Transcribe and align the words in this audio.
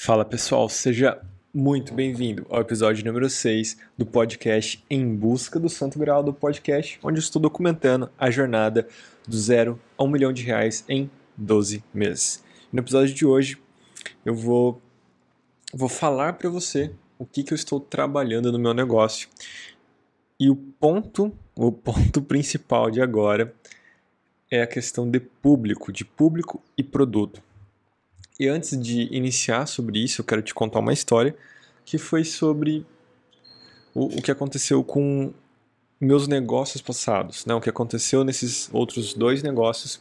Fala 0.00 0.24
pessoal, 0.24 0.68
seja 0.68 1.20
muito 1.52 1.92
bem-vindo 1.92 2.46
ao 2.48 2.60
episódio 2.60 3.04
número 3.04 3.28
6 3.28 3.76
do 3.98 4.06
podcast 4.06 4.82
Em 4.88 5.12
Busca 5.12 5.58
do 5.58 5.68
Santo 5.68 5.98
Grau 5.98 6.22
do 6.22 6.32
podcast, 6.32 7.00
onde 7.02 7.18
estou 7.18 7.42
documentando 7.42 8.08
a 8.16 8.30
jornada 8.30 8.86
do 9.26 9.36
zero 9.36 9.78
a 9.98 10.04
um 10.04 10.08
milhão 10.08 10.32
de 10.32 10.44
reais 10.44 10.84
em 10.88 11.10
12 11.36 11.82
meses. 11.92 12.44
No 12.72 12.78
episódio 12.78 13.12
de 13.12 13.26
hoje, 13.26 13.60
eu 14.24 14.36
vou, 14.36 14.80
vou 15.74 15.88
falar 15.88 16.34
para 16.34 16.48
você 16.48 16.92
o 17.18 17.26
que, 17.26 17.42
que 17.42 17.52
eu 17.52 17.56
estou 17.56 17.80
trabalhando 17.80 18.52
no 18.52 18.58
meu 18.58 18.72
negócio. 18.72 19.28
E 20.38 20.48
o 20.48 20.54
ponto, 20.54 21.36
o 21.56 21.72
ponto 21.72 22.22
principal 22.22 22.88
de 22.88 23.02
agora 23.02 23.52
é 24.48 24.62
a 24.62 24.66
questão 24.66 25.10
de 25.10 25.18
público, 25.18 25.90
de 25.90 26.04
público 26.04 26.62
e 26.76 26.84
produto. 26.84 27.47
E 28.38 28.46
antes 28.46 28.80
de 28.80 29.12
iniciar 29.14 29.66
sobre 29.66 29.98
isso, 29.98 30.20
eu 30.20 30.24
quero 30.24 30.42
te 30.42 30.54
contar 30.54 30.78
uma 30.78 30.92
história 30.92 31.36
que 31.84 31.98
foi 31.98 32.24
sobre 32.24 32.86
o, 33.94 34.06
o 34.06 34.22
que 34.22 34.30
aconteceu 34.30 34.84
com 34.84 35.32
meus 36.00 36.28
negócios 36.28 36.80
passados, 36.80 37.44
né? 37.44 37.54
o 37.54 37.60
que 37.60 37.68
aconteceu 37.68 38.22
nesses 38.22 38.68
outros 38.72 39.14
dois 39.14 39.42
negócios, 39.42 40.00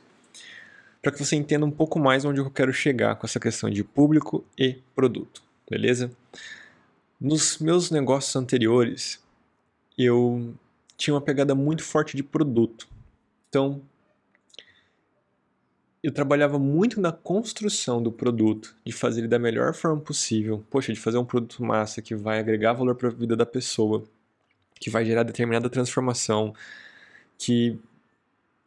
para 1.01 1.11
que 1.11 1.23
você 1.23 1.35
entenda 1.35 1.65
um 1.65 1.71
pouco 1.71 1.99
mais 1.99 2.25
onde 2.25 2.39
eu 2.39 2.49
quero 2.51 2.71
chegar 2.71 3.15
com 3.15 3.25
essa 3.25 3.39
questão 3.39 3.69
de 3.69 3.83
público 3.83 4.45
e 4.57 4.77
produto, 4.95 5.41
beleza? 5.69 6.11
Nos 7.19 7.57
meus 7.57 7.89
negócios 7.89 8.35
anteriores, 8.35 9.19
eu 9.97 10.53
tinha 10.95 11.15
uma 11.15 11.21
pegada 11.21 11.55
muito 11.55 11.83
forte 11.83 12.15
de 12.15 12.21
produto. 12.21 12.87
Então, 13.49 13.81
eu 16.03 16.11
trabalhava 16.11 16.59
muito 16.59 17.01
na 17.01 17.11
construção 17.11 18.01
do 18.01 18.11
produto, 18.11 18.75
de 18.85 18.91
fazer 18.91 19.21
ele 19.21 19.27
da 19.27 19.39
melhor 19.39 19.73
forma 19.73 19.99
possível. 19.99 20.63
Poxa, 20.69 20.93
de 20.93 20.99
fazer 20.99 21.17
um 21.17 21.25
produto 21.25 21.63
massa 21.63 22.01
que 22.01 22.15
vai 22.15 22.39
agregar 22.39 22.73
valor 22.73 22.95
para 22.95 23.09
a 23.09 23.11
vida 23.11 23.35
da 23.35 23.45
pessoa, 23.45 24.03
que 24.79 24.89
vai 24.89 25.03
gerar 25.03 25.23
determinada 25.23 25.69
transformação, 25.69 26.53
que 27.37 27.79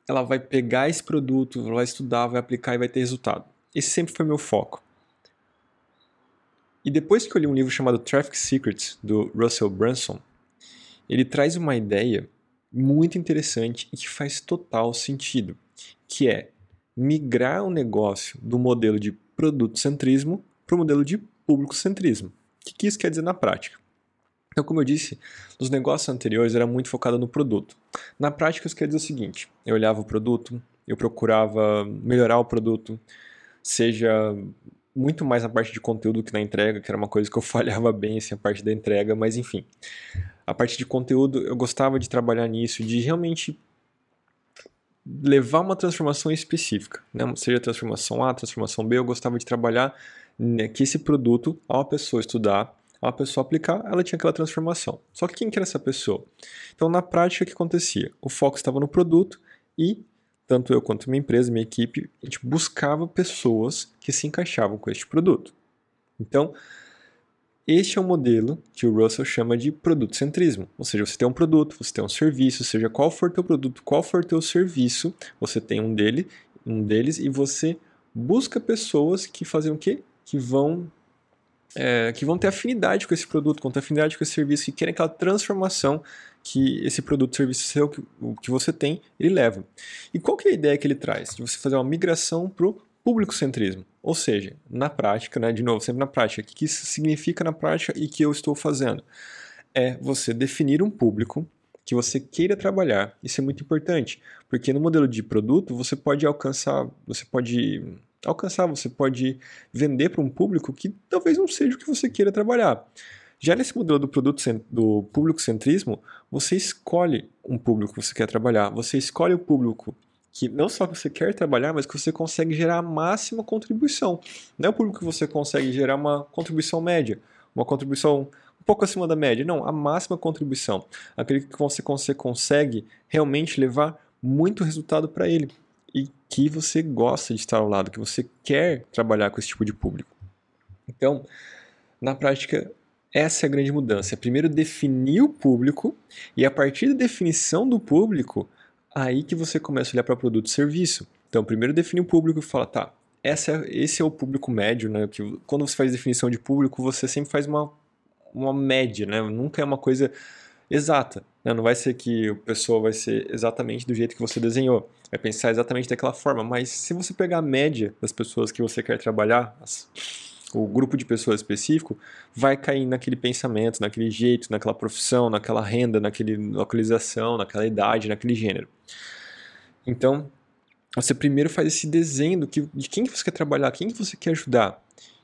ela 0.08 0.22
vai 0.22 0.40
pegar 0.40 0.88
esse 0.88 1.02
produto, 1.02 1.62
vai 1.62 1.84
estudar, 1.84 2.26
vai 2.26 2.40
aplicar 2.40 2.74
e 2.74 2.78
vai 2.78 2.88
ter 2.88 3.00
resultado. 3.00 3.44
Esse 3.74 3.90
sempre 3.90 4.12
foi 4.12 4.26
meu 4.26 4.38
foco. 4.38 4.82
E 6.84 6.90
depois 6.90 7.26
que 7.26 7.36
eu 7.36 7.40
li 7.40 7.46
um 7.46 7.54
livro 7.54 7.70
chamado 7.70 7.98
Traffic 7.98 8.36
Secrets, 8.36 8.98
do 9.02 9.30
Russell 9.34 9.70
Brunson, 9.70 10.18
ele 11.08 11.24
traz 11.24 11.56
uma 11.56 11.76
ideia 11.76 12.28
muito 12.72 13.18
interessante 13.18 13.88
e 13.92 13.96
que 13.96 14.08
faz 14.08 14.40
total 14.40 14.92
sentido, 14.94 15.56
que 16.08 16.28
é 16.28 16.50
migrar 16.96 17.62
o 17.64 17.70
negócio 17.70 18.38
do 18.42 18.58
modelo 18.58 18.98
de 18.98 19.12
produto-centrismo 19.12 20.44
para 20.66 20.74
o 20.74 20.78
modelo 20.78 21.04
de 21.04 21.18
público-centrismo. 21.46 22.28
O 22.28 22.32
que, 22.74 22.86
isso 22.86 22.98
quer 22.98 23.10
dizer 23.10 23.22
na 23.22 23.34
prática? 23.34 23.78
Então, 24.52 24.64
como 24.64 24.80
eu 24.80 24.84
disse, 24.84 25.18
nos 25.58 25.70
negócios 25.70 26.08
anteriores 26.08 26.54
era 26.54 26.66
muito 26.66 26.88
focado 26.88 27.18
no 27.18 27.28
produto. 27.28 27.76
Na 28.18 28.30
prática, 28.30 28.66
isso 28.66 28.76
quer 28.76 28.86
dizer 28.86 28.98
o 28.98 29.00
seguinte: 29.00 29.48
eu 29.64 29.74
olhava 29.74 30.00
o 30.00 30.04
produto, 30.04 30.60
eu 30.86 30.96
procurava 30.96 31.84
melhorar 31.84 32.38
o 32.38 32.44
produto, 32.44 32.98
seja 33.62 34.36
muito 34.94 35.24
mais 35.24 35.42
na 35.42 35.48
parte 35.48 35.72
de 35.72 35.80
conteúdo 35.80 36.22
que 36.22 36.32
na 36.32 36.40
entrega, 36.40 36.80
que 36.80 36.90
era 36.90 36.98
uma 36.98 37.08
coisa 37.08 37.30
que 37.30 37.38
eu 37.38 37.42
falhava 37.42 37.92
bem, 37.92 38.18
assim, 38.18 38.34
a 38.34 38.38
parte 38.38 38.64
da 38.64 38.72
entrega, 38.72 39.14
mas 39.14 39.36
enfim. 39.36 39.64
A 40.46 40.52
parte 40.52 40.76
de 40.76 40.84
conteúdo, 40.84 41.40
eu 41.46 41.54
gostava 41.54 41.98
de 41.98 42.08
trabalhar 42.08 42.48
nisso, 42.48 42.82
de 42.84 43.00
realmente 43.00 43.58
levar 45.06 45.60
uma 45.60 45.76
transformação 45.76 46.30
específica, 46.30 47.02
né? 47.12 47.24
seja 47.36 47.58
transformação 47.58 48.22
A, 48.22 48.34
transformação 48.34 48.84
B, 48.84 48.98
eu 48.98 49.04
gostava 49.04 49.38
de 49.38 49.44
trabalhar 49.44 49.94
né, 50.38 50.68
que 50.68 50.82
esse 50.82 50.98
produto, 50.98 51.58
ao 51.68 51.80
a 51.80 51.84
pessoa 51.84 52.20
estudar, 52.20 52.74
a 53.00 53.10
pessoa 53.10 53.42
aplicar, 53.42 53.82
ela 53.86 54.04
tinha 54.04 54.16
aquela 54.16 54.32
transformação. 54.32 55.00
Só 55.12 55.26
que 55.26 55.34
quem 55.34 55.50
que 55.50 55.58
era 55.58 55.64
essa 55.64 55.78
pessoa? 55.78 56.24
Então, 56.74 56.88
na 56.88 57.00
prática, 57.00 57.44
o 57.44 57.46
que 57.46 57.52
acontecia? 57.52 58.12
O 58.20 58.28
foco 58.28 58.56
estava 58.56 58.78
no 58.78 58.86
produto 58.86 59.40
e, 59.76 60.04
tanto 60.46 60.72
eu 60.72 60.82
quanto 60.82 61.08
minha 61.08 61.20
empresa, 61.20 61.50
minha 61.50 61.62
equipe, 61.62 62.10
a 62.22 62.26
gente 62.26 62.46
buscava 62.46 63.08
pessoas 63.08 63.90
que 64.00 64.12
se 64.12 64.26
encaixavam 64.26 64.76
com 64.76 64.90
este 64.90 65.06
produto. 65.06 65.54
Então, 66.18 66.52
este 67.72 67.98
é 67.98 68.00
o 68.00 68.04
modelo 68.04 68.62
que 68.72 68.86
o 68.86 68.92
Russell 68.92 69.24
chama 69.24 69.56
de 69.56 69.70
produto-centrismo. 69.70 70.68
Ou 70.76 70.84
seja, 70.84 71.06
você 71.06 71.16
tem 71.16 71.28
um 71.28 71.32
produto, 71.32 71.76
você 71.78 71.92
tem 71.92 72.04
um 72.04 72.08
serviço, 72.08 72.64
seja 72.64 72.88
qual 72.88 73.10
for 73.10 73.30
teu 73.30 73.44
produto, 73.44 73.82
qual 73.84 74.02
for 74.02 74.24
teu 74.24 74.42
serviço, 74.42 75.14
você 75.38 75.60
tem 75.60 75.80
um 75.80 75.94
dele, 75.94 76.26
um 76.66 76.82
deles 76.82 77.18
e 77.18 77.28
você 77.28 77.76
busca 78.14 78.58
pessoas 78.58 79.26
que 79.26 79.44
fazem 79.44 79.72
o 79.72 79.78
quê? 79.78 80.02
Que 80.24 80.38
vão 80.38 80.90
é, 81.74 82.12
que 82.12 82.24
vão 82.24 82.36
ter 82.36 82.48
afinidade 82.48 83.06
com 83.06 83.14
esse 83.14 83.26
produto, 83.26 83.62
vão 83.62 83.70
ter 83.70 83.78
afinidade 83.78 84.18
com 84.18 84.24
esse 84.24 84.32
serviço, 84.32 84.64
que 84.64 84.72
querem 84.72 84.92
aquela 84.92 85.08
transformação 85.08 86.02
que 86.42 86.84
esse 86.84 87.02
produto, 87.02 87.36
serviço 87.36 87.64
seu, 87.64 87.88
que, 87.88 88.02
o 88.20 88.34
que 88.34 88.50
você 88.50 88.72
tem, 88.72 89.00
ele 89.18 89.34
leva. 89.34 89.64
E 90.12 90.18
qual 90.18 90.36
que 90.36 90.48
é 90.48 90.50
a 90.50 90.54
ideia 90.54 90.78
que 90.78 90.86
ele 90.86 90.94
traz? 90.94 91.36
De 91.36 91.42
você 91.42 91.58
fazer 91.58 91.76
uma 91.76 91.84
migração 91.84 92.48
para 92.48 92.66
o 92.66 92.82
público-centrismo. 93.04 93.84
Ou 94.02 94.14
seja, 94.14 94.56
na 94.68 94.88
prática, 94.88 95.38
né, 95.38 95.52
de 95.52 95.62
novo, 95.62 95.80
sempre 95.80 96.00
na 96.00 96.06
prática, 96.06 96.42
o 96.42 96.44
que 96.44 96.64
isso 96.64 96.86
significa 96.86 97.44
na 97.44 97.52
prática 97.52 97.92
e 97.96 98.08
que 98.08 98.24
eu 98.24 98.32
estou 98.32 98.54
fazendo? 98.54 99.04
É 99.74 99.96
você 99.98 100.32
definir 100.32 100.82
um 100.82 100.90
público 100.90 101.46
que 101.84 101.94
você 101.94 102.18
queira 102.18 102.56
trabalhar. 102.56 103.16
Isso 103.22 103.40
é 103.40 103.44
muito 103.44 103.62
importante, 103.62 104.22
porque 104.48 104.72
no 104.72 104.80
modelo 104.80 105.06
de 105.06 105.22
produto 105.22 105.76
você 105.76 105.96
pode 105.96 106.24
alcançar, 106.26 106.88
você 107.06 107.24
pode 107.24 107.82
alcançar, 108.24 108.66
você 108.66 108.88
pode 108.88 109.38
vender 109.72 110.10
para 110.10 110.20
um 110.20 110.28
público 110.28 110.72
que 110.72 110.90
talvez 111.08 111.36
não 111.36 111.48
seja 111.48 111.76
o 111.76 111.78
que 111.78 111.86
você 111.86 112.08
queira 112.08 112.32
trabalhar. 112.32 112.86
Já 113.38 113.56
nesse 113.56 113.76
modelo 113.76 113.98
do 113.98 114.08
produto 114.08 114.42
do 114.70 115.02
público 115.04 115.40
centrismo, 115.40 116.02
você 116.30 116.56
escolhe 116.56 117.30
um 117.44 117.56
público 117.56 117.94
que 117.94 118.02
você 118.02 118.14
quer 118.14 118.26
trabalhar, 118.26 118.68
você 118.68 118.98
escolhe 118.98 119.32
o 119.34 119.38
público 119.38 119.96
que 120.32 120.48
não 120.48 120.68
só 120.68 120.86
você 120.86 121.10
quer 121.10 121.34
trabalhar, 121.34 121.72
mas 121.72 121.86
que 121.86 121.98
você 121.98 122.12
consegue 122.12 122.54
gerar 122.54 122.78
a 122.78 122.82
máxima 122.82 123.42
contribuição. 123.42 124.20
Não 124.58 124.68
é 124.68 124.70
o 124.70 124.72
público 124.72 124.98
que 124.98 125.04
você 125.04 125.26
consegue 125.26 125.72
gerar 125.72 125.96
uma 125.96 126.24
contribuição 126.24 126.80
média, 126.80 127.18
uma 127.54 127.64
contribuição 127.64 128.28
um 128.60 128.64
pouco 128.64 128.84
acima 128.84 129.08
da 129.08 129.16
média, 129.16 129.44
não, 129.44 129.66
a 129.66 129.72
máxima 129.72 130.16
contribuição. 130.16 130.84
Aquele 131.16 131.40
que 131.40 131.58
você, 131.58 132.14
consegue 132.14 132.86
realmente 133.08 133.60
levar 133.60 133.98
muito 134.22 134.62
resultado 134.62 135.08
para 135.08 135.28
ele 135.28 135.50
e 135.94 136.08
que 136.28 136.48
você 136.48 136.82
gosta 136.82 137.34
de 137.34 137.40
estar 137.40 137.58
ao 137.58 137.68
lado, 137.68 137.90
que 137.90 137.98
você 137.98 138.26
quer 138.44 138.84
trabalhar 138.92 139.30
com 139.30 139.40
esse 139.40 139.48
tipo 139.48 139.64
de 139.64 139.72
público. 139.72 140.14
Então, 140.88 141.24
na 142.00 142.14
prática, 142.14 142.70
essa 143.12 143.44
é 143.44 143.48
a 143.48 143.50
grande 143.50 143.72
mudança. 143.72 144.14
É 144.14 144.16
primeiro 144.16 144.48
definir 144.48 145.22
o 145.22 145.28
público 145.28 145.96
e 146.36 146.44
a 146.44 146.50
partir 146.50 146.88
da 146.88 146.94
definição 146.94 147.68
do 147.68 147.80
público, 147.80 148.48
aí 148.94 149.22
que 149.22 149.34
você 149.34 149.60
começa 149.60 149.90
a 149.90 149.92
olhar 149.94 150.04
para 150.04 150.16
produto 150.16 150.46
e 150.46 150.50
serviço. 150.50 151.06
Então, 151.28 151.44
primeiro 151.44 151.72
define 151.72 152.00
o 152.00 152.04
público 152.04 152.40
e 152.40 152.42
fala, 152.42 152.66
tá, 152.66 152.92
essa 153.22 153.52
é, 153.52 153.64
esse 153.68 154.02
é 154.02 154.04
o 154.04 154.10
público 154.10 154.50
médio, 154.50 154.88
né? 154.90 155.06
Que 155.06 155.38
quando 155.46 155.66
você 155.66 155.76
faz 155.76 155.92
definição 155.92 156.30
de 156.30 156.38
público, 156.38 156.82
você 156.82 157.06
sempre 157.06 157.30
faz 157.30 157.46
uma, 157.46 157.70
uma 158.34 158.52
média, 158.52 159.06
né? 159.06 159.20
Nunca 159.22 159.62
é 159.62 159.64
uma 159.64 159.78
coisa 159.78 160.10
exata. 160.70 161.22
Né? 161.44 161.52
Não 161.52 161.62
vai 161.62 161.74
ser 161.74 161.94
que 161.94 162.30
a 162.30 162.34
pessoa 162.34 162.80
vai 162.80 162.92
ser 162.92 163.28
exatamente 163.32 163.86
do 163.86 163.94
jeito 163.94 164.14
que 164.14 164.20
você 164.20 164.40
desenhou. 164.40 164.90
Vai 165.10 165.18
pensar 165.18 165.50
exatamente 165.50 165.88
daquela 165.88 166.12
forma. 166.12 166.44
Mas 166.44 166.70
se 166.70 166.94
você 166.94 167.12
pegar 167.12 167.38
a 167.38 167.42
média 167.42 167.94
das 168.00 168.12
pessoas 168.12 168.52
que 168.52 168.62
você 168.62 168.82
quer 168.82 168.98
trabalhar, 168.98 169.56
as, 169.60 169.88
o 170.54 170.66
grupo 170.66 170.96
de 170.96 171.04
pessoas 171.04 171.40
específico, 171.40 171.98
vai 172.34 172.56
cair 172.56 172.86
naquele 172.86 173.16
pensamento, 173.16 173.80
naquele 173.80 174.10
jeito, 174.10 174.48
naquela 174.50 174.74
profissão, 174.74 175.30
naquela 175.30 175.62
renda, 175.62 176.00
naquela 176.00 176.30
localização, 176.38 177.36
naquela 177.36 177.66
idade, 177.66 178.08
naquele 178.08 178.34
gênero. 178.34 178.68
Então, 179.86 180.30
você 180.94 181.14
primeiro 181.14 181.48
faz 181.48 181.68
esse 181.68 181.86
desenho 181.86 182.46
de 182.46 182.88
quem 182.88 183.04
que 183.04 183.16
você 183.16 183.24
quer 183.24 183.30
trabalhar, 183.30 183.70
quem 183.70 183.88
que 183.88 183.98
você 183.98 184.16
quer 184.16 184.30
ajudar 184.30 184.82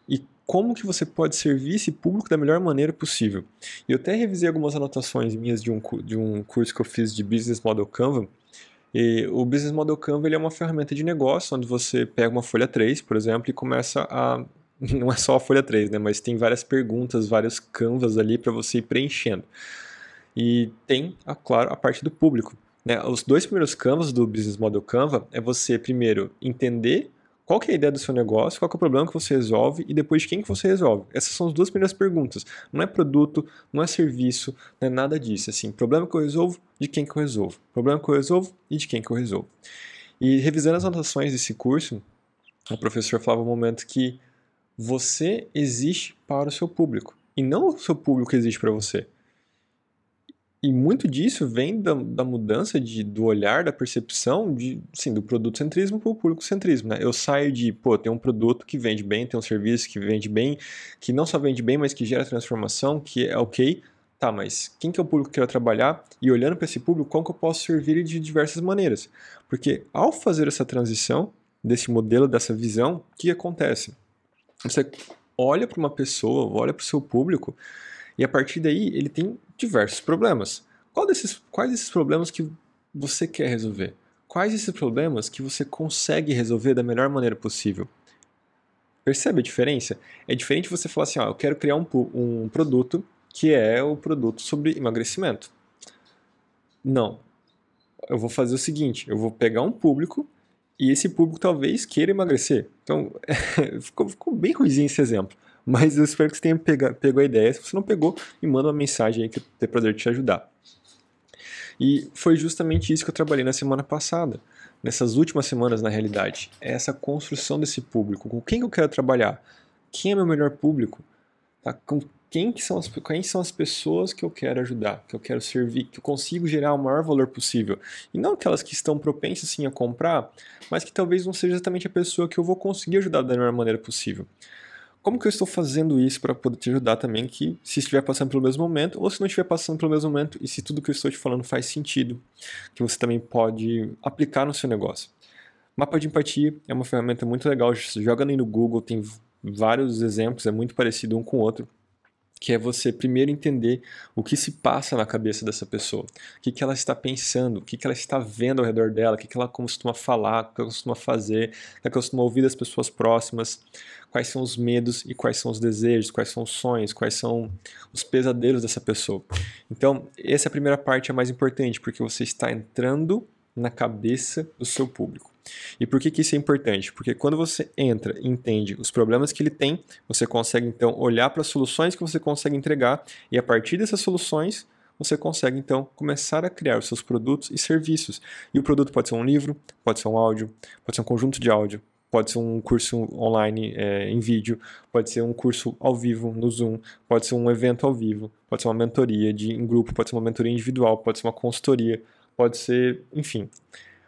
e 0.09 0.23
como 0.47 0.75
que 0.75 0.87
você 0.87 1.05
pode 1.05 1.35
servir 1.35 1.75
esse 1.75 1.91
público 1.91 2.29
da 2.29 2.37
melhor 2.37 2.61
maneira 2.61 2.93
possível. 2.93 3.45
Eu 3.89 3.97
até 3.97 4.15
revisei 4.15 4.47
algumas 4.47 4.77
anotações 4.77 5.34
minhas 5.34 5.61
de 5.61 5.72
um, 5.72 5.81
de 6.05 6.17
um 6.17 6.43
curso 6.45 6.72
que 6.72 6.81
eu 6.81 6.84
fiz 6.84 7.15
de 7.15 7.25
Business 7.25 7.61
Model 7.61 7.84
Canva. 7.84 8.29
E 8.95 9.27
o 9.27 9.45
Business 9.45 9.72
Model 9.72 9.97
Canva 9.97 10.29
é 10.29 10.39
uma 10.39 10.51
ferramenta 10.51 10.95
de 10.95 11.03
negócio 11.03 11.57
onde 11.57 11.67
você 11.67 12.07
pega 12.07 12.31
uma 12.31 12.43
folha 12.43 12.69
3, 12.69 13.03
por 13.03 13.17
exemplo, 13.17 13.51
e 13.51 13.53
começa 13.53 14.07
a 14.09 14.45
não 14.95 15.11
é 15.13 15.17
só 15.17 15.37
a 15.37 15.41
folha 15.41 15.63
3, 15.63 15.91
né, 15.91 15.99
mas 15.99 16.21
tem 16.21 16.37
várias 16.37 16.63
perguntas, 16.63 17.28
vários 17.28 17.59
canvas 17.59 18.19
ali 18.19 18.39
para 18.39 18.53
você 18.53 18.78
ir 18.78 18.83
preenchendo. 18.83 19.45
E 20.37 20.71
tem, 20.87 21.17
claro, 21.45 21.73
a 21.73 21.77
parte 21.77 22.05
do 22.05 22.11
público. 22.11 22.55
Né? 22.84 23.03
Os 23.03 23.23
dois 23.23 23.47
primeiros 23.47 23.75
canvas 23.75 24.13
do 24.13 24.27
Business 24.27 24.57
Model 24.57 24.83
Canva 24.83 25.27
é 25.33 25.41
você, 25.41 25.78
primeiro, 25.78 26.31
entender 26.41 27.11
qual 27.47 27.61
é 27.67 27.73
a 27.73 27.75
ideia 27.75 27.93
do 27.93 27.99
seu 27.99 28.13
negócio, 28.13 28.59
qual 28.59 28.69
é 28.71 28.75
o 28.75 28.78
problema 28.78 29.07
que 29.07 29.15
você 29.15 29.34
resolve 29.34 29.84
e 29.89 29.95
depois 29.95 30.23
de 30.23 30.28
quem 30.28 30.43
que 30.43 30.49
você 30.49 30.67
resolve. 30.67 31.05
Essas 31.15 31.33
são 31.33 31.47
as 31.47 31.53
duas 31.53 31.71
primeiras 31.71 31.93
perguntas. 31.93 32.45
Não 32.72 32.83
é 32.83 32.87
produto, 32.87 33.47
não 33.72 33.83
é 33.83 33.87
serviço, 33.87 34.55
não 34.81 34.89
é 34.89 34.91
nada 34.91 35.19
disso. 35.19 35.49
Assim, 35.49 35.71
problema 35.71 36.07
que 36.07 36.17
eu 36.17 36.21
resolvo, 36.21 36.59
de 36.79 36.89
quem 36.89 37.05
que 37.05 37.13
eu 37.13 37.22
resolvo. 37.22 37.59
Problema 37.72 38.01
que 38.01 38.09
eu 38.09 38.15
resolvo 38.17 38.53
e 38.69 38.77
de 38.77 38.89
quem 38.89 39.01
que 39.01 39.11
eu 39.11 39.17
resolvo. 39.17 39.49
E 40.21 40.39
revisando 40.39 40.77
as 40.77 40.84
anotações 40.84 41.33
desse 41.33 41.55
curso, 41.55 42.03
o 42.69 42.77
professor 42.77 43.21
falava 43.21 43.43
um 43.43 43.47
momento 43.47 43.87
que 43.87 44.19
Você 44.77 45.49
existe 45.55 46.17
para 46.27 46.49
o 46.49 46.53
seu 46.53 46.69
público 46.69 47.17
e 47.37 47.43
não 47.43 47.69
o 47.69 47.78
seu 47.78 47.95
público 47.95 48.34
existe 48.34 48.61
para 48.61 48.71
você. 48.71 49.07
E 50.63 50.73
muito 50.73 51.07
disso 51.07 51.47
vem 51.47 51.81
da, 51.81 51.95
da 51.95 52.25
mudança 52.25 52.81
de, 52.81 53.05
do 53.05 53.25
olhar, 53.25 53.63
da 53.63 53.73
percepção 53.73 54.53
de, 54.53 54.81
sim, 54.93 55.15
do 55.15 55.23
produto 55.23 55.59
centrismo 55.59 56.01
para 56.01 56.11
o 56.11 56.15
público 56.15 56.43
centrismo. 56.43 56.89
Né? 56.89 56.99
Eu 57.01 57.13
saio 57.13 57.53
de, 57.53 57.73
pô, 57.73 57.97
tem 57.97 58.11
um 58.11 58.19
produto 58.19 58.67
que 58.67 58.77
vende 58.77 59.03
bem, 59.03 59.27
tem 59.27 59.39
um 59.39 59.43
serviço 59.43 59.89
que 59.89 60.01
vende 60.01 60.28
bem, 60.28 60.59
que 60.99 61.13
não 61.13 61.25
só 61.25 61.39
vende 61.39 61.63
bem, 61.63 61.79
mas 61.79 61.95
que 61.95 62.05
gera 62.05 62.25
transformação, 62.25 62.99
que 62.99 63.27
é 63.29 63.37
ok. 63.39 63.83
Tá, 64.19 64.33
mas 64.33 64.75
quem 64.81 64.91
que 64.91 64.99
é 64.99 65.03
o 65.03 65.07
público 65.07 65.31
que 65.31 65.39
eu 65.39 65.43
quero 65.43 65.51
trabalhar? 65.51 66.03
E 66.21 66.33
olhando 66.33 66.57
para 66.57 66.65
esse 66.65 66.81
público, 66.81 67.09
como 67.09 67.25
que 67.25 67.31
eu 67.31 67.34
posso 67.34 67.65
servir 67.65 68.03
de 68.03 68.19
diversas 68.19 68.63
maneiras? 68.63 69.11
Porque 69.49 69.84
ao 69.93 70.11
fazer 70.11 70.49
essa 70.49 70.65
transição, 70.65 71.33
desse 71.63 71.91
modelo, 71.91 72.27
dessa 72.29 72.55
visão, 72.55 73.05
o 73.13 73.17
que 73.19 73.31
acontece? 73.31 73.95
Você 74.71 74.91
olha 75.36 75.66
para 75.66 75.78
uma 75.78 75.91
pessoa, 75.91 76.51
olha 76.53 76.72
para 76.72 76.83
o 76.83 76.86
seu 76.86 77.01
público, 77.01 77.57
e 78.16 78.24
a 78.24 78.28
partir 78.28 78.60
daí 78.60 78.89
ele 78.89 79.09
tem 79.09 79.39
diversos 79.57 80.01
problemas. 80.01 80.65
Desses, 81.07 81.42
quais 81.51 81.71
desses 81.71 81.91
problemas 81.91 82.30
que 82.30 82.51
você 82.95 83.27
quer 83.27 83.48
resolver? 83.48 83.95
Quais 84.27 84.54
esses 84.54 84.71
problemas 84.74 85.28
que 85.28 85.42
você 85.42 85.65
consegue 85.65 86.33
resolver 86.33 86.74
da 86.74 86.83
melhor 86.83 87.09
maneira 87.09 87.36
possível? 87.36 87.86
Percebe 89.04 89.41
a 89.41 89.42
diferença? 89.42 89.98
É 90.27 90.34
diferente 90.34 90.69
você 90.69 90.89
falar 90.89 91.04
assim, 91.04 91.19
ó, 91.19 91.28
eu 91.28 91.34
quero 91.34 91.54
criar 91.54 91.77
um, 91.77 91.86
um 92.15 92.48
produto 92.48 93.04
que 93.28 93.53
é 93.53 93.83
o 93.83 93.95
produto 93.95 94.41
sobre 94.41 94.77
emagrecimento. 94.77 95.51
Não. 96.83 97.21
Eu 98.09 98.19
vou 98.19 98.30
fazer 98.30 98.54
o 98.54 98.59
seguinte, 98.59 99.09
eu 99.09 99.16
vou 99.19 99.30
pegar 99.30 99.62
um 99.62 99.71
público 99.71 100.27
e 100.78 100.91
esse 100.91 101.09
público 101.09 101.41
talvez 101.41 101.87
queira 101.87 102.11
emagrecer. 102.11 102.69
Então, 102.83 103.13
ficou, 103.81 104.09
ficou, 104.09 104.34
bem 104.34 104.53
ruimzinho 104.53 104.87
esse 104.87 105.01
exemplo. 105.01 105.37
Mas 105.65 105.97
eu 105.97 106.05
espero 106.05 106.31
que 106.31 106.37
você 106.37 106.43
tenha 106.43 106.57
pega, 106.57 106.95
pegou 106.95 107.21
a 107.21 107.25
ideia. 107.25 107.53
Se 107.53 107.63
você 107.63 107.75
não 107.75 107.83
pegou, 107.83 108.15
me 108.41 108.49
manda 108.49 108.69
uma 108.69 108.75
mensagem 108.75 109.25
aí 109.25 109.28
que 109.28 109.39
eu 109.39 109.43
tenho 109.59 109.73
prazer 109.73 109.95
te 109.95 110.09
ajudar. 110.09 110.49
E 111.81 112.09
foi 112.15 112.37
justamente 112.37 112.93
isso 112.93 113.05
que 113.05 113.11
eu 113.11 113.15
trabalhei 113.15 113.45
na 113.45 113.53
semana 113.53 113.83
passada. 113.83 114.41
Nessas 114.83 115.17
últimas 115.17 115.47
semanas, 115.47 115.83
na 115.83 115.89
realidade. 115.89 116.51
É 116.61 116.73
essa 116.73 116.93
construção 116.93 117.59
desse 117.59 117.81
público. 117.81 118.29
Com 118.29 118.41
quem 118.41 118.61
eu 118.61 118.71
quero 118.71 118.89
trabalhar? 118.89 119.43
Quem 119.91 120.13
é 120.13 120.15
meu 120.15 120.27
melhor 120.27 120.51
público? 120.51 121.03
Tá? 121.63 121.72
Com 121.72 122.01
quem, 122.28 122.53
que 122.53 122.63
são 122.63 122.78
as, 122.78 122.89
quem 122.89 123.23
são 123.23 123.41
as 123.41 123.51
pessoas 123.51 124.13
que 124.13 124.25
eu 124.25 124.31
quero 124.31 124.61
ajudar, 124.61 125.05
que 125.09 125.15
eu 125.15 125.21
quero 125.21 125.41
servir, 125.41 125.84
que 125.84 125.99
eu 125.99 126.03
consigo 126.03 126.47
gerar 126.47 126.75
o 126.75 126.78
maior 126.78 127.03
valor 127.03 127.28
possível. 127.28 127.78
E 128.13 128.19
não 128.19 128.33
aquelas 128.33 128.63
que 128.63 128.75
estão 128.75 128.99
propensas 128.99 129.49
sim 129.49 129.67
a 129.67 129.71
comprar, 129.71 130.31
mas 130.71 130.84
que 130.84 130.93
talvez 130.93 131.25
não 131.25 131.33
seja 131.33 131.55
exatamente 131.55 131.87
a 131.87 131.91
pessoa 131.91 132.28
que 132.28 132.39
eu 132.39 132.45
vou 132.45 132.57
conseguir 132.57 132.99
ajudar 132.99 133.23
da 133.23 133.34
melhor 133.34 133.53
maneira 133.53 133.78
possível. 133.78 134.27
Como 135.03 135.21
que 135.21 135.27
eu 135.28 135.31
estou 135.31 135.47
fazendo 135.47 136.01
isso 136.01 136.21
para 136.21 136.34
poder 136.34 136.57
te 136.57 136.69
ajudar 136.69 136.97
também 136.97 137.28
que 137.28 137.57
se 137.63 137.78
estiver 137.78 138.03
passando 138.03 138.29
pelo 138.29 138.43
mesmo 138.43 138.65
momento 138.65 139.01
ou 139.01 139.09
se 139.09 139.21
não 139.21 139.27
estiver 139.29 139.45
passando 139.45 139.79
pelo 139.79 139.93
mesmo 139.93 140.11
momento 140.11 140.37
e 140.43 140.49
se 140.49 140.61
tudo 140.63 140.83
que 140.83 140.91
eu 140.91 140.93
estou 140.93 141.09
te 141.09 141.17
falando 141.17 141.45
faz 141.45 141.67
sentido, 141.67 142.21
que 142.75 142.83
você 142.83 142.99
também 142.99 143.21
pode 143.21 143.89
aplicar 144.03 144.45
no 144.45 144.53
seu 144.53 144.69
negócio. 144.69 145.09
Mapa 145.77 146.01
de 146.01 146.09
empatia 146.09 146.57
é 146.67 146.75
uma 146.75 146.84
ferramenta 146.84 147.25
muito 147.25 147.49
legal, 147.49 147.72
joga 147.72 148.25
aí 148.25 148.37
no 148.37 148.45
Google, 148.45 148.83
tem 148.83 149.01
vários 149.45 150.03
exemplos, 150.03 150.45
é 150.45 150.51
muito 150.51 150.75
parecido 150.75 151.17
um 151.17 151.22
com 151.22 151.37
o 151.37 151.41
outro 151.41 151.69
que 152.38 152.53
é 152.53 152.59
você 152.59 152.92
primeiro 152.92 153.30
entender 153.30 153.83
o 154.15 154.22
que 154.22 154.36
se 154.36 154.53
passa 154.53 154.97
na 154.97 155.06
cabeça 155.06 155.44
dessa 155.44 155.65
pessoa, 155.65 156.04
o 156.04 156.41
que, 156.42 156.53
que 156.53 156.62
ela 156.62 156.74
está 156.74 156.94
pensando, 156.94 157.59
o 157.59 157.62
que, 157.62 157.77
que 157.77 157.86
ela 157.86 157.94
está 157.94 158.18
vendo 158.18 158.60
ao 158.60 158.66
redor 158.66 158.91
dela, 158.91 159.16
o 159.16 159.18
que, 159.18 159.27
que 159.27 159.36
ela 159.36 159.48
costuma 159.48 159.94
falar, 159.94 160.42
o 160.42 160.54
que 160.54 160.60
ela 160.60 160.71
costuma 160.71 160.94
fazer, 160.94 161.48
o 161.78 161.80
que 161.80 161.88
ela 161.88 161.92
costuma 161.92 162.22
ouvir 162.22 162.42
das 162.42 162.54
pessoas 162.54 162.91
próximas, 162.91 163.60
quais 164.10 164.28
são 164.28 164.42
os 164.42 164.56
medos 164.56 165.03
e 165.06 165.15
quais 165.15 165.38
são 165.38 165.50
os 165.50 165.59
desejos, 165.59 166.10
quais 166.10 166.28
são 166.28 166.42
os 166.42 166.50
sonhos, 166.50 166.92
quais 166.92 167.15
são 167.15 167.50
os 167.92 168.03
pesadelos 168.03 168.62
dessa 168.62 168.80
pessoa. 168.80 169.24
Então, 169.71 170.09
essa 170.18 170.48
é 170.48 170.50
primeira 170.50 170.78
parte 170.78 171.10
é 171.10 171.15
mais 171.15 171.30
importante, 171.30 171.80
porque 171.80 172.03
você 172.03 172.22
está 172.22 172.53
entrando 172.53 173.27
na 173.54 173.71
cabeça 173.71 174.48
do 174.59 174.65
seu 174.65 174.86
público. 174.86 175.35
E 175.78 175.87
por 175.87 176.01
que, 176.01 176.10
que 176.10 176.21
isso 176.21 176.34
é 176.34 176.39
importante? 176.39 176.93
Porque 176.93 177.15
quando 177.15 177.37
você 177.37 177.71
entra 177.77 178.19
e 178.21 178.28
entende 178.28 178.75
os 178.78 178.91
problemas 178.91 179.33
que 179.33 179.43
ele 179.43 179.51
tem, 179.51 179.83
você 180.09 180.27
consegue 180.27 180.66
então 180.66 180.98
olhar 180.98 181.31
para 181.31 181.41
as 181.41 181.47
soluções 181.47 181.95
que 181.95 182.01
você 182.01 182.19
consegue 182.19 182.57
entregar 182.57 183.04
e 183.31 183.39
a 183.39 183.43
partir 183.43 183.77
dessas 183.77 184.01
soluções 184.01 184.66
você 184.98 185.16
consegue 185.16 185.59
então 185.59 185.89
começar 185.95 186.45
a 186.45 186.51
criar 186.51 186.78
os 186.78 186.87
seus 186.87 187.03
produtos 187.03 187.51
e 187.51 187.59
serviços. 187.59 188.21
E 188.53 188.59
o 188.59 188.63
produto 188.63 188.93
pode 188.93 189.09
ser 189.09 189.15
um 189.15 189.25
livro, 189.25 189.57
pode 189.84 190.01
ser 190.01 190.09
um 190.09 190.16
áudio, 190.16 190.51
pode 190.84 190.97
ser 190.97 191.03
um 191.03 191.04
conjunto 191.04 191.39
de 191.39 191.51
áudio, 191.51 191.83
pode 192.10 192.31
ser 192.31 192.39
um 192.39 192.60
curso 192.60 193.07
online 193.15 193.75
é, 193.77 194.09
em 194.09 194.21
vídeo, 194.21 194.59
pode 194.91 195.10
ser 195.10 195.22
um 195.22 195.34
curso 195.34 195.77
ao 195.78 195.95
vivo 195.95 196.33
no 196.33 196.51
Zoom, 196.51 196.78
pode 197.07 197.27
ser 197.27 197.34
um 197.34 197.51
evento 197.51 197.87
ao 197.87 197.93
vivo, 197.93 198.33
pode 198.48 198.63
ser 198.63 198.69
uma 198.69 198.75
mentoria 198.75 199.33
de, 199.33 199.53
em 199.53 199.66
grupo, 199.66 199.93
pode 199.93 200.09
ser 200.09 200.16
uma 200.16 200.22
mentoria 200.22 200.53
individual, 200.53 200.98
pode 200.98 201.19
ser 201.19 201.27
uma 201.27 201.33
consultoria, 201.33 202.03
pode 202.34 202.57
ser, 202.57 203.03
enfim 203.13 203.51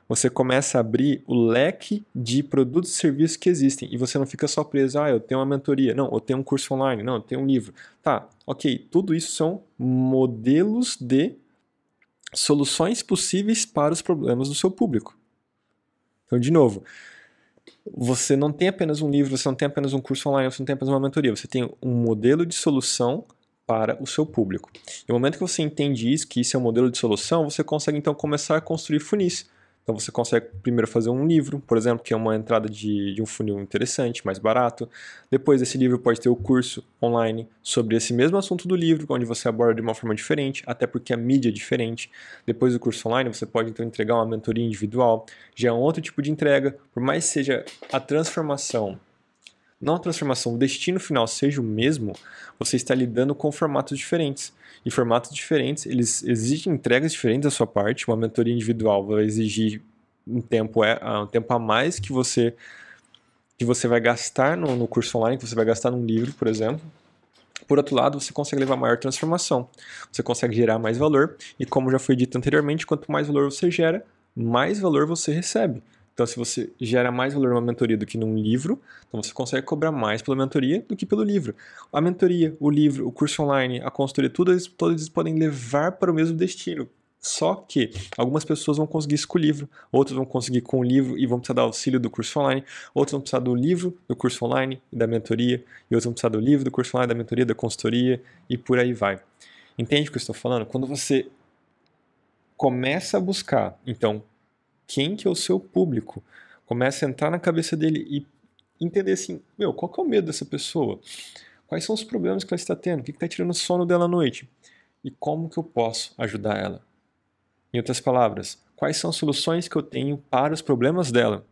você 0.09 0.31
começa 0.31 0.79
a 0.79 0.81
abrir 0.81 1.23
o 1.27 1.35
leque 1.35 2.05
de 2.15 2.43
produtos 2.43 2.91
e 2.91 2.95
serviços 2.95 3.37
que 3.37 3.49
existem 3.49 3.93
e 3.93 3.97
você 3.99 4.19
não 4.19 4.27
fica 4.27 4.49
só 4.49 4.65
preso, 4.65 4.99
ah, 4.99 5.11
eu 5.11 5.21
tenho 5.21 5.39
uma 5.39 5.47
mentoria, 5.47 5.95
não, 5.95 6.11
eu 6.11 6.19
tenho 6.19 6.39
um 6.39 6.43
curso 6.43 6.73
online, 6.73 7.03
não, 7.03 7.17
eu 7.17 7.21
tenho 7.21 7.43
um 7.43 7.47
livro. 7.47 7.75
Tá, 8.03 8.27
ok, 8.47 8.89
tudo 8.91 9.15
isso 9.15 9.33
são 9.33 9.63
modelos 9.79 10.97
de 10.99 11.35
soluções 12.33 13.03
possíveis 13.03 13.67
para 13.67 13.93
os 13.93 14.01
problemas 14.01 14.49
do 14.49 14.55
seu 14.55 14.71
público. 14.71 15.17
Então, 16.27 16.39
de 16.39 16.51
novo, 16.51 16.83
você 17.95 18.37
não 18.37 18.53
tem 18.53 18.69
apenas 18.69 19.03
um 19.03 19.11
livro, 19.11 19.37
você 19.37 19.49
não 19.49 19.57
tem 19.57 19.67
apenas 19.67 19.93
um 19.93 20.01
curso 20.01 20.29
online, 20.29 20.51
você 20.51 20.63
não 20.63 20.67
tem 20.67 20.75
apenas 20.75 20.93
uma 20.93 21.01
mentoria, 21.01 21.35
você 21.35 21.47
tem 21.47 21.71
um 21.83 21.95
modelo 21.95 22.47
de 22.47 22.55
solução 22.55 23.25
para 23.67 24.03
o 24.03 24.07
seu 24.07 24.25
público. 24.25 24.71
E 24.75 25.05
no 25.09 25.15
momento 25.15 25.35
que 25.35 25.41
você 25.41 25.63
entende 25.63 26.11
isso, 26.11 26.27
que 26.27 26.41
isso 26.41 26.57
é 26.57 26.61
um 26.61 26.63
modelo 26.63 26.91
de 26.91 26.97
solução, 26.97 27.49
você 27.49 27.63
consegue 27.63 27.99
então 27.99 28.15
começar 28.15 28.57
a 28.57 28.61
construir 28.61 29.01
funis. 29.01 29.47
Então 29.89 29.99
você 29.99 30.13
consegue 30.13 30.49
primeiro 30.63 30.87
fazer 30.87 31.09
um 31.09 31.27
livro, 31.27 31.61
por 31.61 31.79
exemplo, 31.79 32.05
que 32.05 32.13
é 32.13 32.17
uma 32.17 32.37
entrada 32.37 32.69
de, 32.69 33.15
de 33.15 33.23
um 33.23 33.25
funil 33.25 33.59
interessante, 33.59 34.21
mais 34.23 34.39
barato. 34.39 34.87
Depois 35.31 35.61
desse 35.61 35.79
livro 35.79 35.99
pode 35.99 36.21
ter 36.21 36.29
o 36.29 36.37
curso 36.37 36.85
online 37.03 37.49
sobre 37.63 37.97
esse 37.97 38.13
mesmo 38.13 38.37
assunto 38.37 38.69
do 38.69 38.77
livro, 38.77 39.07
onde 39.09 39.25
você 39.25 39.49
aborda 39.49 39.77
de 39.77 39.81
uma 39.81 39.95
forma 39.95 40.15
diferente, 40.15 40.63
até 40.67 40.87
porque 40.87 41.15
a 41.15 41.17
mídia 41.17 41.49
é 41.49 41.53
diferente. 41.53 42.11
Depois 42.45 42.75
do 42.75 42.79
curso 42.79 43.09
online 43.09 43.33
você 43.33 43.47
pode 43.47 43.71
então 43.71 43.83
entregar 43.83 44.17
uma 44.17 44.27
mentoria 44.27 44.63
individual, 44.63 45.25
já 45.57 45.71
é 45.71 45.73
um 45.73 45.79
outro 45.79 46.03
tipo 46.03 46.21
de 46.21 46.31
entrega, 46.31 46.77
por 46.93 47.03
mais 47.03 47.25
que 47.25 47.31
seja 47.31 47.65
a 47.91 47.99
transformação 47.99 49.01
não 49.81 49.99
transformação, 49.99 50.55
o 50.55 50.59
destino 50.59 50.99
final 50.99 51.27
seja 51.27 51.61
o 51.61 51.65
mesmo, 51.65 52.13
você 52.59 52.77
está 52.77 52.95
lidando 52.95 53.35
com 53.35 53.53
formatos 53.53 53.97
diferentes. 53.97 54.53
E 54.85 54.91
formatos 54.91 55.31
diferentes, 55.35 55.87
eles 55.87 56.23
exigem 56.23 56.73
entregas 56.73 57.13
diferentes 57.13 57.45
da 57.45 57.51
sua 57.51 57.67
parte. 57.67 58.09
Uma 58.09 58.17
mentoria 58.17 58.55
individual 58.55 59.05
vai 59.05 59.25
exigir 59.25 59.83
um 60.27 60.41
tempo, 60.41 60.85
é, 60.85 60.99
um 61.21 61.27
tempo 61.27 61.53
a 61.53 61.59
mais 61.59 61.99
que 61.99 62.13
você 62.13 62.55
que 63.57 63.65
você 63.65 63.89
vai 63.89 63.99
gastar 63.99 64.57
no, 64.57 64.77
no 64.77 64.87
curso 64.87 65.19
online, 65.19 65.37
que 65.37 65.45
você 65.45 65.55
vai 65.55 65.65
gastar 65.65 65.91
num 65.91 66.07
livro, 66.07 66.33
por 66.35 66.47
exemplo. 66.47 66.81
Por 67.67 67.77
outro 67.77 67.95
lado, 67.95 68.21
você 68.21 68.33
consegue 68.33 68.61
levar 68.61 68.77
maior 68.77 68.97
transformação. 68.99 69.69
Você 70.13 70.23
consegue 70.23 70.55
gerar 70.55 70.79
mais 70.79 70.97
valor. 70.97 71.37
E 71.59 71.67
como 71.67 71.91
já 71.91 71.99
foi 71.99 72.15
dito 72.15 72.39
anteriormente, 72.39 72.87
quanto 72.87 73.11
mais 73.11 73.27
valor 73.27 73.51
você 73.51 73.69
gera, 73.69 74.07
mais 74.35 74.79
valor 74.79 75.07
você 75.07 75.33
recebe. 75.33 75.83
Então, 76.19 76.27
se 76.27 76.35
você 76.35 76.73
gera 76.81 77.13
mais 77.13 77.33
valor 77.33 77.51
numa 77.51 77.61
mentoria 77.61 77.97
do 77.97 78.05
que 78.05 78.19
num 78.19 78.37
livro, 78.37 78.83
então 79.07 79.23
você 79.23 79.33
consegue 79.33 79.65
cobrar 79.65 79.93
mais 79.93 80.21
pela 80.21 80.37
mentoria 80.37 80.85
do 80.89 80.97
que 80.97 81.07
pelo 81.07 81.23
livro. 81.23 81.55
A 81.93 82.01
mentoria, 82.01 82.57
o 82.59 82.69
livro, 82.69 83.07
o 83.07 83.13
curso 83.13 83.41
online, 83.41 83.81
a 83.85 83.89
consultoria, 83.89 84.29
todos, 84.29 84.67
todos 84.67 84.97
eles 84.97 85.09
podem 85.09 85.39
levar 85.39 85.93
para 85.93 86.11
o 86.11 86.15
mesmo 86.15 86.37
destino. 86.37 86.89
Só 87.21 87.55
que 87.55 87.93
algumas 88.17 88.45
pessoas 88.45 88.79
vão 88.79 88.87
conseguir 88.87 89.15
isso 89.15 89.29
com 89.29 89.39
o 89.39 89.41
livro, 89.41 89.69
outras 89.93 90.17
vão 90.17 90.25
conseguir 90.25 90.63
com 90.63 90.81
o 90.81 90.83
livro 90.83 91.17
e 91.17 91.25
vão 91.25 91.39
precisar 91.39 91.55
do 91.55 91.61
auxílio 91.61 92.01
do 92.01 92.11
curso 92.11 92.41
online, 92.41 92.65
outros 92.93 93.13
vão 93.13 93.21
precisar 93.21 93.39
do 93.39 93.55
livro, 93.55 93.97
do 94.09 94.17
curso 94.17 94.45
online 94.45 94.83
e 94.93 94.97
da 94.97 95.07
mentoria, 95.07 95.65
e 95.89 95.95
outros 95.95 96.07
vão 96.07 96.15
precisar 96.15 96.31
do 96.31 96.41
livro, 96.41 96.65
do 96.65 96.71
curso 96.73 96.97
online, 96.97 97.11
da 97.11 97.15
mentoria, 97.15 97.47
da 97.47 97.55
consultoria 97.55 98.21
e 98.51 98.59
por 98.59 98.81
aí 98.81 98.93
vai. 98.93 99.21
Entende 99.79 100.09
o 100.09 100.11
que 100.11 100.19
eu 100.19 100.21
estou 100.21 100.35
falando? 100.35 100.67
Quando 100.67 100.85
você 100.85 101.29
começa 102.57 103.19
a 103.19 103.21
buscar, 103.21 103.79
então, 103.87 104.21
quem 104.89 105.15
que 105.15 105.29
é 105.29 105.31
o 105.31 105.35
seu 105.37 105.61
público. 105.61 106.25
Começa 106.67 107.07
a 107.07 107.09
entrar 107.09 107.31
na 107.31 107.39
cabeça 107.39 107.77
dele 107.77 108.05
e 108.11 108.27
entender 108.85 109.13
assim, 109.13 109.41
meu, 109.57 109.73
qual 109.73 109.93
que 109.93 110.01
é 110.01 110.03
o 110.03 110.09
medo 110.09 110.27
dessa 110.27 110.45
pessoa? 110.45 110.99
Quais 111.67 111.85
são 111.85 111.95
os 111.95 112.03
problemas 112.03 112.43
que 112.43 112.53
ela 112.53 112.59
está 112.59 112.75
tendo? 112.75 113.01
O 113.01 113.03
que 113.05 113.11
está 113.11 113.29
tirando 113.29 113.51
o 113.51 113.55
sono 113.55 113.85
dela 113.85 114.07
à 114.07 114.09
noite? 114.09 114.49
E 115.05 115.11
como 115.11 115.49
que 115.49 115.59
eu 115.59 115.63
posso 115.63 116.15
ajudar 116.19 116.59
ela? 116.59 116.83
Em 117.73 117.79
outras 117.79 118.01
palavras, 118.01 118.59
quais 118.75 118.97
são 118.97 119.11
as 119.11 119.17
soluções 119.17 119.69
que 119.69 119.77
eu 119.77 119.83
tenho 119.83 120.17
para 120.17 120.55
os 120.55 120.63
problemas 120.63 121.13
dela? 121.13 121.45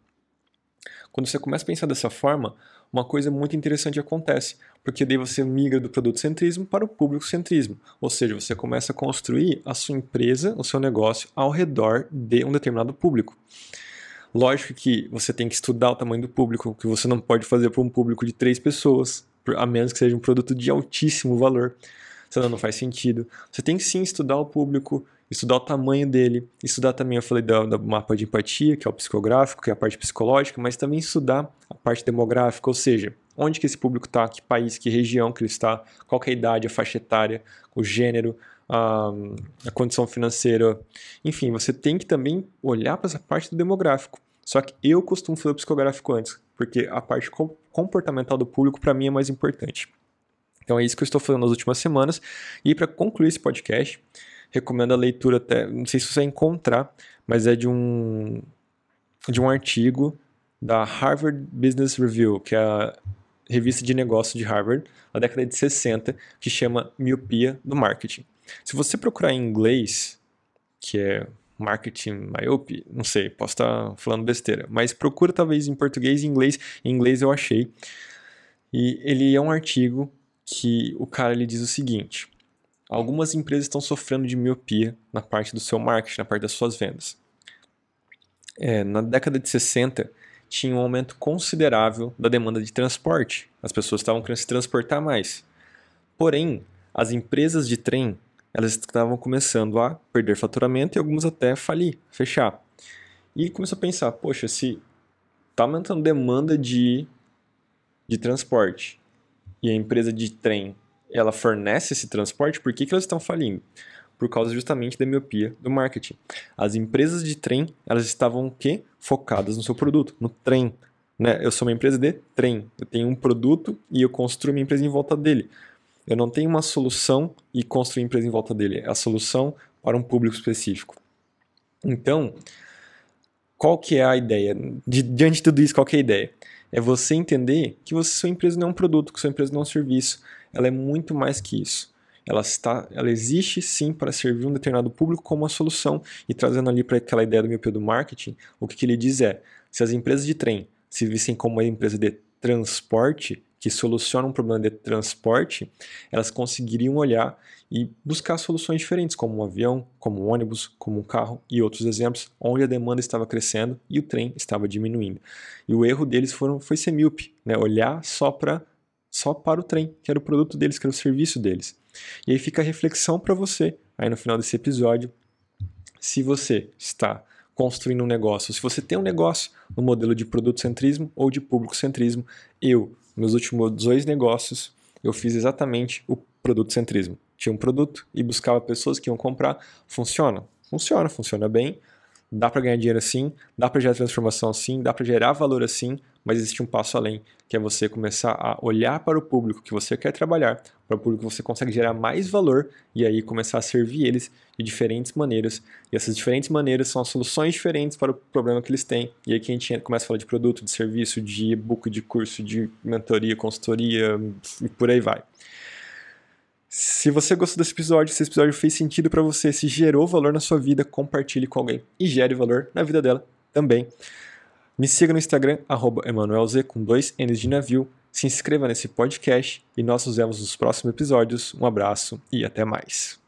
Quando 1.13 1.27
você 1.27 1.39
começa 1.39 1.65
a 1.65 1.67
pensar 1.67 1.87
dessa 1.87 2.09
forma, 2.09 2.57
uma 2.93 3.05
coisa 3.05 3.31
muito 3.31 3.57
interessante 3.57 3.99
acontece, 3.99 4.57
porque 4.83 5.05
daí 5.05 5.17
você 5.17 5.45
migra 5.45 5.81
do 5.81 5.89
produto 5.89 6.21
centrismo 6.21 6.65
para 6.65 6.85
o 6.85 6.89
público 6.89 7.25
centrismo, 7.25 7.79
ou 8.01 8.09
seja, 8.09 8.35
você 8.35 8.55
começa 8.55 8.93
a 8.93 8.95
construir 8.95 9.61
a 9.65 9.75
sua 9.75 9.97
empresa, 9.97 10.55
o 10.57 10.65
seu 10.65 10.81
negócio 10.81 11.29
ao 11.35 11.51
redor 11.51 12.07
de 12.11 12.45
um 12.45 12.53
determinado 12.53 12.95
público. 12.95 13.37
Lógico 14.35 14.75
que 14.75 15.09
você 15.11 15.33
tem 15.33 15.49
que 15.49 15.55
estudar 15.55 15.91
o 15.91 15.97
tamanho 15.97 16.23
do 16.23 16.29
público, 16.29 16.75
que 16.75 16.87
você 16.87 17.09
não 17.09 17.19
pode 17.19 17.47
fazer 17.47 17.71
para 17.71 17.81
um 17.81 17.89
público 17.89 18.25
de 18.27 18.33
três 18.33 18.59
pessoas, 18.59 19.27
a 19.57 19.65
menos 19.65 19.93
que 19.93 19.99
seja 19.99 20.15
um 20.15 20.19
produto 20.19 20.55
de 20.55 20.71
altíssimo 20.71 21.39
valor, 21.39 21.75
senão 22.29 22.49
não 22.49 22.59
faz 22.59 22.77
sentido. 22.77 23.27
Você 23.51 23.63
tem 23.63 23.77
que 23.77 23.85
sim 23.85 24.03
estudar 24.03 24.37
o 24.37 24.45
público, 24.45 25.07
estudar 25.31 25.57
o 25.57 25.61
tamanho 25.61 26.07
dele, 26.07 26.49
estudar 26.63 26.93
também, 26.93 27.17
eu 27.17 27.23
falei 27.23 27.43
do, 27.43 27.79
mapa 27.81 28.15
de 28.17 28.25
empatia, 28.25 28.77
que 28.77 28.87
é 28.87 28.91
o 28.91 28.93
psicográfico, 28.93 29.63
que 29.63 29.71
é 29.71 29.73
a 29.73 29.77
parte 29.77 29.97
psicológica, 29.97 30.61
mas 30.61 30.77
também 30.77 30.99
estudar 30.99 31.51
parte 31.87 32.05
demográfica, 32.05 32.69
ou 32.69 32.75
seja, 32.75 33.15
onde 33.37 33.61
que 33.61 33.67
esse 33.67 33.79
público 33.79 34.07
está, 34.07 34.29
que 34.29 34.43
país, 34.43 34.77
que 34.77 34.91
região 34.91 35.31
que 35.31 35.45
ele 35.45 35.49
está, 35.49 35.85
qual 36.05 36.21
é 36.27 36.31
a 36.31 36.33
idade, 36.33 36.67
a 36.67 36.71
faixa 36.71 36.97
etária, 36.97 37.45
o 37.77 37.85
gênero, 37.85 38.37
a, 38.69 39.13
a 39.65 39.71
condição 39.71 40.05
financeira. 40.05 40.81
Enfim, 41.25 41.53
você 41.53 41.73
tem 41.73 41.97
que 41.97 42.05
também 42.05 42.45
olhar 42.61 42.97
para 42.97 43.07
essa 43.07 43.21
parte 43.21 43.51
do 43.51 43.57
demográfico. 43.57 44.19
Só 44.45 44.61
que 44.61 44.75
eu 44.83 45.01
costumo 45.01 45.37
fazer 45.37 45.51
o 45.51 45.55
psicográfico 45.55 46.13
antes, 46.13 46.41
porque 46.57 46.89
a 46.91 47.01
parte 47.01 47.31
comportamental 47.71 48.37
do 48.37 48.47
público 48.47 48.81
para 48.81 48.93
mim 48.93 49.07
é 49.07 49.11
mais 49.11 49.29
importante. 49.29 49.89
Então 50.65 50.81
é 50.81 50.85
isso 50.85 50.97
que 50.97 51.05
eu 51.05 51.07
estou 51.07 51.21
fazendo 51.21 51.43
nas 51.43 51.51
últimas 51.51 51.79
semanas. 51.79 52.21
E 52.65 52.75
para 52.75 52.89
concluir 52.89 53.29
esse 53.29 53.39
podcast, 53.39 54.03
recomendo 54.51 54.93
a 54.93 54.97
leitura 54.97 55.37
até, 55.37 55.69
não 55.69 55.87
sei 55.87 56.01
se 56.01 56.07
você 56.07 56.15
vai 56.15 56.25
encontrar, 56.25 56.93
mas 57.25 57.47
é 57.47 57.55
de 57.55 57.69
um 57.69 58.43
de 59.29 59.41
um 59.41 59.49
artigo 59.49 60.17
da 60.61 60.85
Harvard 60.85 61.47
Business 61.53 61.97
Review, 61.97 62.41
que 62.41 62.55
é 62.55 62.59
a 62.59 62.97
revista 63.49 63.85
de 63.85 63.95
negócio 63.95 64.39
de 64.39 64.45
Harvard, 64.45 64.85
na 65.13 65.21
década 65.21 65.47
de 65.47 65.55
60, 65.55 66.17
que 66.41 66.51
chama 66.51 66.93
Miopia 66.99 67.59
do 67.65 67.77
Marketing. 67.77 68.25
Se 68.65 68.75
você 68.77 68.97
procurar 68.97 69.33
em 69.33 69.41
inglês, 69.41 70.19
que 70.81 70.99
é 70.99 71.27
marketing 71.59 72.31
myope, 72.39 72.85
não 72.91 73.05
sei, 73.05 73.31
posso 73.31 73.55
estar 73.55 73.95
falando 73.97 74.25
besteira, 74.25 74.67
mas 74.69 74.93
procura 74.93 75.33
talvez 75.33 75.67
em 75.67 75.75
português 75.75 76.23
e 76.23 76.27
inglês. 76.27 76.59
Em 76.85 76.91
inglês 76.91 77.23
eu 77.23 77.33
achei. 77.33 77.71
E 78.73 79.01
ele 79.03 79.35
é 79.35 79.41
um 79.41 79.51
artigo 79.51 80.13
que 80.45 80.95
o 80.99 81.07
cara 81.07 81.33
ele 81.33 81.47
diz 81.47 81.61
o 81.61 81.67
seguinte: 81.67 82.29
algumas 82.89 83.35
empresas 83.35 83.65
estão 83.65 83.81
sofrendo 83.81 84.27
de 84.27 84.37
miopia 84.37 84.97
na 85.13 85.23
parte 85.23 85.55
do 85.55 85.61
seu 85.61 85.79
marketing, 85.79 86.21
na 86.21 86.25
parte 86.25 86.43
das 86.43 86.53
suas 86.53 86.77
vendas. 86.77 87.17
É, 88.59 88.85
na 88.85 89.03
década 89.03 89.39
de 89.39 89.49
60, 89.49 90.11
tinha 90.49 90.75
um 90.75 90.79
aumento 90.79 91.17
considerável 91.17 92.15
da 92.19 92.29
demanda 92.29 92.63
de 92.63 92.73
transporte. 92.73 93.51
As 93.63 93.73
pessoas 93.73 94.01
estavam 94.01 94.23
querendo 94.23 94.39
se 94.39 94.47
transportar 94.47 95.01
mais. 95.01 95.45
Porém, 96.17 96.65
as 96.95 97.11
empresas 97.11 97.69
de 97.69 97.77
trem 97.77 98.19
elas 98.55 98.73
estavam 98.73 99.19
começando 99.19 99.79
a 99.79 99.97
perder 100.11 100.35
faturamento 100.35 100.97
e 100.97 100.99
algumas 100.99 101.27
até 101.27 101.55
falir, 101.55 101.99
fechar. 102.11 102.59
E 103.35 103.51
começou 103.51 103.77
a 103.77 103.81
pensar, 103.81 104.11
poxa, 104.13 104.49
se 104.49 104.81
está 105.51 105.65
aumentando 105.65 106.03
demanda 106.03 106.57
de, 106.57 107.07
de 108.09 108.17
transporte 108.17 108.99
e 109.63 109.69
a 109.69 109.75
empresa 109.75 110.11
de 110.11 110.31
trem 110.31 110.75
ela 111.13 111.33
fornece 111.33 111.93
esse 111.93 112.09
transporte, 112.09 112.59
por 112.59 112.73
que, 112.73 112.87
que 112.87 112.95
elas 112.95 113.05
estão 113.05 113.21
falindo? 113.21 113.63
Por 114.19 114.29
causa 114.29 114.53
justamente 114.55 114.99
da 114.99 115.05
miopia 115.05 115.55
do 115.61 115.71
marketing. 115.71 116.15
As 116.57 116.75
empresas 116.75 117.23
de 117.23 117.37
trem, 117.37 117.69
elas 117.87 118.07
estavam 118.07 118.49
que 118.51 118.83
focadas 118.99 119.57
no 119.57 119.63
seu 119.63 119.75
produto, 119.75 120.15
no 120.19 120.29
trem. 120.29 120.73
Né? 121.19 121.39
Eu 121.43 121.51
sou 121.51 121.67
uma 121.67 121.73
empresa 121.73 121.99
de 121.99 122.13
trem. 122.35 122.71
Eu 122.79 122.87
tenho 122.87 123.09
um 123.09 123.15
produto 123.15 123.79
e 123.91 124.03
eu 124.03 124.09
construo 124.09 124.53
minha 124.53 124.63
empresa 124.63 124.85
em 124.85 124.89
volta 124.89 125.17
dele. 125.17 125.51
Eu 126.07 126.17
não 126.17 126.31
tenho 126.31 126.49
uma 126.49 126.63
solução 126.63 127.35
e 127.53 127.63
construir 127.63 128.05
empresa 128.05 128.27
em 128.27 128.31
volta 128.31 128.55
dele. 128.55 128.79
É 128.79 128.89
a 128.89 128.95
solução 128.95 129.55
para 129.83 129.97
um 129.97 130.03
público 130.03 130.37
específico. 130.37 130.97
Então, 131.85 132.35
qual 133.57 133.79
que 133.79 133.97
é 133.97 134.05
a 134.05 134.17
ideia? 134.17 134.57
De, 134.87 135.03
diante 135.03 135.37
de 135.37 135.43
tudo 135.43 135.61
isso, 135.61 135.75
qual 135.75 135.85
que 135.85 135.97
é 135.97 135.99
a 135.99 136.01
ideia? 136.01 136.31
É 136.71 136.81
você 136.81 137.15
entender 137.15 137.79
que 137.85 137.95
você, 137.95 138.11
sua 138.11 138.29
empresa 138.29 138.59
não 138.59 138.69
é 138.69 138.71
um 138.71 138.75
produto, 138.75 139.13
que 139.13 139.21
sua 139.21 139.31
empresa 139.31 139.53
não 139.53 139.61
é 139.61 139.63
um 139.63 139.67
serviço. 139.67 140.21
Ela 140.53 140.69
é 140.69 140.71
muito 140.71 141.15
mais 141.15 141.41
que 141.41 141.61
isso. 141.61 141.95
Ela, 142.29 142.41
está, 142.41 142.89
ela 142.91 143.11
existe 143.11 143.63
sim 143.63 143.93
para 143.93 144.11
servir 144.11 144.47
um 144.47 144.53
determinado 144.53 144.91
público 144.91 145.23
como 145.23 145.43
uma 145.43 145.49
solução. 145.49 146.03
E 146.29 146.35
trazendo 146.35 146.69
ali 146.69 146.83
para 146.83 146.97
aquela 146.97 147.23
ideia 147.23 147.43
do 147.43 147.49
meu 147.49 147.59
do 147.59 147.81
marketing, 147.81 148.37
o 148.59 148.67
que, 148.67 148.77
que 148.77 148.85
ele 148.85 148.97
diz 148.97 149.21
é: 149.21 149.43
se 149.71 149.83
as 149.83 149.93
empresas 149.93 150.27
de 150.27 150.35
trem 150.35 150.67
se 150.91 151.07
vissem 151.07 151.35
como 151.35 151.57
uma 151.57 151.65
empresa 151.65 151.97
de 151.97 152.11
transporte, 152.41 153.43
que 153.59 153.71
solucionam 153.71 154.29
um 154.29 154.33
problema 154.33 154.61
de 154.61 154.71
transporte, 154.71 155.71
elas 156.13 156.31
conseguiriam 156.31 156.97
olhar 156.97 157.39
e 157.71 157.91
buscar 158.05 158.39
soluções 158.39 158.81
diferentes, 158.81 159.17
como 159.17 159.37
um 159.37 159.43
avião, 159.43 159.87
como 159.99 160.23
um 160.25 160.29
ônibus, 160.29 160.69
como 160.79 161.01
um 161.01 161.03
carro 161.03 161.43
e 161.51 161.61
outros 161.61 161.85
exemplos, 161.85 162.31
onde 162.41 162.63
a 162.63 162.67
demanda 162.67 163.01
estava 163.01 163.27
crescendo 163.27 163.79
e 163.91 163.99
o 163.99 164.03
trem 164.03 164.33
estava 164.37 164.69
diminuindo. 164.69 165.21
E 165.67 165.75
o 165.75 165.85
erro 165.85 166.07
deles 166.07 166.33
foram, 166.33 166.61
foi 166.61 166.77
ser 166.77 166.93
míope, 166.93 167.35
né? 167.45 167.57
olhar 167.57 168.05
só 168.05 168.31
para 168.31 168.63
só 169.17 169.33
para 169.33 169.59
o 169.59 169.63
trem, 169.63 169.95
que 170.03 170.11
era 170.11 170.19
o 170.19 170.23
produto 170.23 170.59
deles, 170.59 170.79
que 170.79 170.87
era 170.87 170.91
o 170.91 170.97
serviço 170.97 171.39
deles. 171.39 171.75
E 172.27 172.33
aí 172.33 172.39
fica 172.39 172.61
a 172.61 172.65
reflexão 172.65 173.19
para 173.19 173.33
você, 173.33 173.75
aí 173.97 174.11
no 174.11 174.17
final 174.17 174.37
desse 174.37 174.55
episódio, 174.57 175.11
se 175.99 176.23
você 176.23 176.69
está 176.79 177.25
construindo 177.55 178.05
um 178.05 178.07
negócio, 178.07 178.53
se 178.53 178.61
você 178.61 178.83
tem 178.83 178.99
um 178.99 179.03
negócio 179.03 179.51
no 179.75 179.83
modelo 179.83 180.15
de 180.15 180.27
produto 180.27 180.61
centrismo 180.61 181.11
ou 181.17 181.31
de 181.31 181.41
público 181.41 181.75
centrismo, 181.75 182.27
eu 182.61 182.95
meus 183.17 183.33
últimos 183.33 183.71
dois 183.71 184.05
negócios, 184.05 184.71
eu 185.03 185.15
fiz 185.15 185.35
exatamente 185.35 186.05
o 186.07 186.19
produto 186.43 186.75
centrismo. 186.75 187.19
Tinha 187.39 187.55
um 187.55 187.57
produto 187.57 188.07
e 188.13 188.23
buscava 188.23 188.61
pessoas 188.61 188.99
que 188.99 189.09
iam 189.09 189.17
comprar. 189.17 189.59
Funciona? 189.89 190.45
Funciona, 190.69 191.09
funciona 191.09 191.49
bem. 191.49 191.79
Dá 192.39 192.51
para 192.51 192.61
ganhar 192.61 192.77
dinheiro 192.77 192.99
assim, 192.99 193.33
dá 193.57 193.71
para 193.71 193.81
gerar 193.81 193.95
transformação 193.95 194.51
assim, 194.51 194.83
dá 194.83 194.93
para 194.93 195.05
gerar 195.05 195.33
valor 195.33 195.63
assim, 195.63 195.99
mas 196.25 196.39
existe 196.39 196.63
um 196.63 196.67
passo 196.67 196.97
além, 196.97 197.23
que 197.49 197.57
é 197.57 197.59
você 197.59 197.89
começar 197.89 198.33
a 198.33 198.59
olhar 198.61 198.99
para 199.01 199.17
o 199.17 199.23
público 199.23 199.63
que 199.63 199.73
você 199.73 199.97
quer 199.97 200.13
trabalhar, 200.13 200.61
para 200.87 200.97
o 200.97 200.99
público 200.99 201.25
que 201.25 201.35
você 201.35 201.43
consegue 201.43 201.71
gerar 201.73 201.95
mais 201.95 202.29
valor 202.29 202.69
e 202.95 203.07
aí 203.07 203.23
começar 203.23 203.59
a 203.59 203.63
servir 203.63 204.07
eles 204.07 204.31
de 204.59 204.65
diferentes 204.65 205.13
maneiras. 205.13 205.63
E 205.93 205.97
essas 205.97 206.17
diferentes 206.17 206.49
maneiras 206.49 206.89
são 206.89 207.05
soluções 207.05 207.55
diferentes 207.55 207.97
para 207.97 208.11
o 208.11 208.15
problema 208.15 208.61
que 208.61 208.71
eles 208.71 208.83
têm. 208.83 209.13
E 209.27 209.33
aí 209.33 209.41
que 209.41 209.53
a 209.53 209.55
gente 209.55 209.79
começa 209.81 210.05
a 210.05 210.09
falar 210.09 210.19
de 210.19 210.27
produto, 210.27 210.65
de 210.65 210.71
serviço, 210.71 211.21
de 211.21 211.53
e-book, 211.53 211.89
de 211.89 212.03
curso, 212.03 212.43
de 212.43 212.69
mentoria, 212.83 213.37
consultoria 213.37 214.21
e 214.61 214.69
por 214.69 214.91
aí 214.91 215.01
vai. 215.01 215.23
Se 216.69 217.11
você 217.11 217.35
gostou 217.35 217.59
desse 217.59 217.73
episódio, 217.73 218.13
se 218.13 218.23
esse 218.23 218.31
episódio 218.31 218.53
fez 218.53 218.75
sentido 218.75 219.09
para 219.09 219.23
você, 219.23 219.53
se 219.53 219.69
gerou 219.69 220.07
valor 220.07 220.33
na 220.33 220.41
sua 220.41 220.59
vida, 220.59 220.85
compartilhe 220.85 221.47
com 221.47 221.61
alguém 221.61 221.83
e 221.99 222.07
gere 222.07 222.35
valor 222.35 222.69
na 222.75 222.83
vida 222.83 223.01
dela 223.01 223.25
também. 223.53 223.87
Me 224.77 224.87
siga 224.87 225.13
no 225.13 225.19
Instagram, 225.19 225.59
EmanuelZ, 226.05 226.63
com 226.67 226.85
dois 226.85 227.15
N's 227.19 227.41
de 227.41 227.49
navio. 227.49 227.89
Se 228.13 228.27
inscreva 228.27 228.69
nesse 228.69 228.89
podcast 228.89 229.65
e 229.77 229.83
nós 229.83 230.07
nos 230.07 230.17
vemos 230.17 230.41
nos 230.41 230.57
próximos 230.57 230.93
episódios. 230.93 231.55
Um 231.55 231.65
abraço 231.67 232.21
e 232.33 232.45
até 232.45 232.65
mais. 232.65 233.26